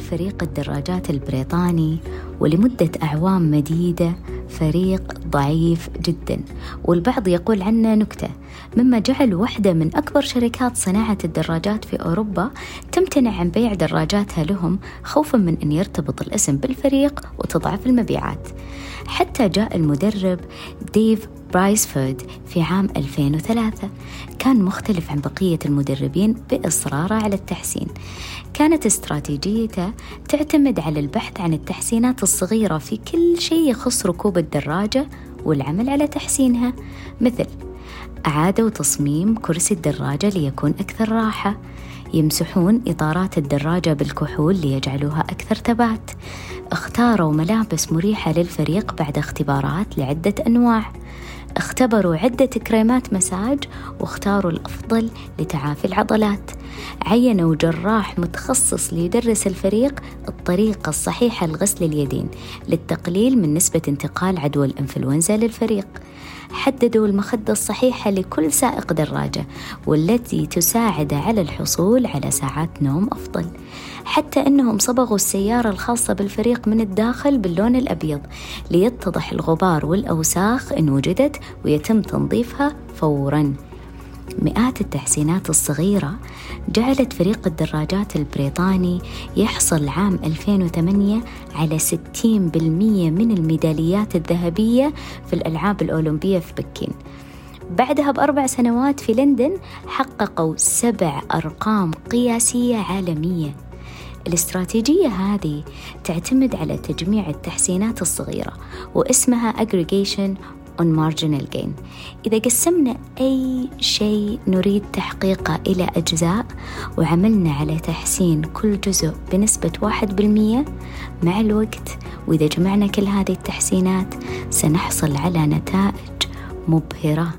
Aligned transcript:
فريق 0.00 0.42
الدراجات 0.42 1.10
البريطاني 1.10 1.98
ولمدة 2.40 2.90
أعوام 3.02 3.50
مديدة 3.50 4.12
فريق 4.48 5.14
ضعيف 5.28 5.88
جدا. 6.02 6.40
والبعض 6.84 7.28
يقول 7.28 7.62
عنه 7.62 7.94
نكتة. 7.94 8.28
مما 8.76 8.98
جعل 8.98 9.34
واحدة 9.34 9.72
من 9.72 9.96
أكبر 9.96 10.20
شركات 10.20 10.76
صناعة 10.76 11.18
الدراجات 11.24 11.84
في 11.84 11.96
أوروبا 11.96 12.50
تمتنع 12.92 13.40
عن 13.40 13.50
بيع 13.50 13.74
دراجاتها 13.74 14.44
لهم 14.44 14.78
خوفا 15.02 15.38
من 15.38 15.56
أن 15.62 15.72
يرتبط 15.72 16.22
الاسم 16.22 16.56
بالفريق 16.56 17.20
وتضعف 17.38 17.86
المبيعات. 17.86 18.48
حتى 19.06 19.48
جاء 19.48 19.76
المدرب 19.76 20.40
ديف 20.94 21.28
برايسفورد 21.54 22.22
في 22.46 22.62
عام 22.62 22.88
2003 22.96 23.88
كان 24.38 24.62
مختلف 24.62 25.10
عن 25.10 25.20
بقية 25.20 25.58
المدربين 25.66 26.36
بإصراره 26.50 27.14
على 27.14 27.34
التحسين. 27.34 27.86
كانت 28.54 28.86
استراتيجيته 28.86 29.92
تعتمد 30.28 30.80
على 30.80 31.00
البحث 31.00 31.40
عن 31.40 31.52
التحسينات 31.52 32.22
الصغيرة 32.22 32.78
في 32.78 32.96
كل 32.96 33.40
شيء 33.40 33.70
يخص 33.70 34.06
ركوب 34.06 34.38
الدراجة 34.38 35.08
والعمل 35.44 35.90
على 35.90 36.06
تحسينها. 36.06 36.72
مثل 37.20 37.46
أعادوا 38.26 38.68
تصميم 38.68 39.34
كرسي 39.34 39.74
الدراجة 39.74 40.28
ليكون 40.28 40.74
أكثر 40.80 41.12
راحة. 41.12 41.56
يمسحون 42.14 42.82
إطارات 42.86 43.38
الدراجة 43.38 43.92
بالكحول 43.92 44.56
ليجعلوها 44.56 45.20
أكثر 45.20 45.54
ثبات. 45.54 46.10
اختاروا 46.72 47.32
ملابس 47.32 47.92
مريحة 47.92 48.32
للفريق 48.32 48.94
بعد 48.94 49.18
اختبارات 49.18 49.98
لعدة 49.98 50.34
أنواع. 50.46 50.92
اختبروا 51.56 52.16
عدة 52.16 52.46
كريمات 52.46 53.12
مساج 53.12 53.64
واختاروا 54.00 54.52
الأفضل 54.52 55.10
لتعافي 55.38 55.84
العضلات. 55.84 56.50
عينوا 57.06 57.54
جراح 57.54 58.18
متخصص 58.18 58.92
ليدرس 58.92 59.46
الفريق 59.46 60.00
الطريقة 60.28 60.88
الصحيحة 60.88 61.46
لغسل 61.46 61.84
اليدين 61.84 62.28
للتقليل 62.68 63.38
من 63.38 63.54
نسبة 63.54 63.82
انتقال 63.88 64.38
عدوى 64.38 64.66
الإنفلونزا 64.66 65.36
للفريق. 65.36 65.86
حددوا 66.52 67.06
المخدة 67.06 67.52
الصحيحة 67.52 68.10
لكل 68.10 68.52
سائق 68.52 68.92
دراجة 68.92 69.46
والتي 69.86 70.46
تساعد 70.46 71.14
على 71.14 71.40
الحصول 71.40 72.06
على 72.06 72.30
ساعات 72.30 72.82
نوم 72.82 73.08
أفضل. 73.12 73.46
حتى 74.04 74.40
أنهم 74.40 74.78
صبغوا 74.78 75.16
السيارة 75.16 75.68
الخاصة 75.68 76.14
بالفريق 76.14 76.68
من 76.68 76.80
الداخل 76.80 77.38
باللون 77.38 77.76
الأبيض 77.76 78.20
ليتضح 78.70 79.32
الغبار 79.32 79.86
والأوساخ 79.86 80.72
إن 80.72 80.88
وجدت 80.88 81.40
ويتم 81.64 82.02
تنظيفها 82.02 82.76
فوراً. 82.94 83.69
مئات 84.38 84.80
التحسينات 84.80 85.50
الصغيرة 85.50 86.14
جعلت 86.68 87.12
فريق 87.12 87.46
الدراجات 87.46 88.16
البريطاني 88.16 89.00
يحصل 89.36 89.88
عام 89.88 90.18
2008 90.24 91.20
على 91.54 91.78
60% 91.78 91.92
من 93.10 93.30
الميداليات 93.30 94.16
الذهبية 94.16 94.92
في 95.26 95.32
الألعاب 95.32 95.82
الأولمبية 95.82 96.38
في 96.38 96.52
بكين. 96.52 96.90
بعدها 97.70 98.10
بأربع 98.10 98.46
سنوات 98.46 99.00
في 99.00 99.12
لندن 99.12 99.58
حققوا 99.86 100.54
سبع 100.56 101.22
أرقام 101.34 101.90
قياسية 101.92 102.76
عالمية. 102.76 103.56
الاستراتيجية 104.26 105.08
هذه 105.08 105.64
تعتمد 106.04 106.54
على 106.54 106.76
تجميع 106.76 107.28
التحسينات 107.30 108.02
الصغيرة 108.02 108.52
واسمها 108.94 109.52
aggregation 109.52 110.30
on 110.80 110.86
marginal 111.00 111.46
gain. 111.56 111.70
إذا 112.26 112.38
قسمنا 112.38 112.96
أي 113.20 113.68
شيء 113.78 114.38
نريد 114.46 114.82
تحقيقه 114.92 115.60
إلى 115.66 115.86
أجزاء 115.96 116.46
وعملنا 116.98 117.52
على 117.52 117.78
تحسين 117.78 118.42
كل 118.42 118.80
جزء 118.80 119.14
بنسبة 119.32 119.72
واحد 119.82 120.16
بالمية 120.16 120.64
مع 121.22 121.40
الوقت 121.40 121.98
وإذا 122.28 122.46
جمعنا 122.46 122.86
كل 122.86 123.04
هذه 123.04 123.32
التحسينات 123.32 124.14
سنحصل 124.50 125.16
على 125.16 125.46
نتائج 125.46 126.20
مبهرة. 126.68 127.34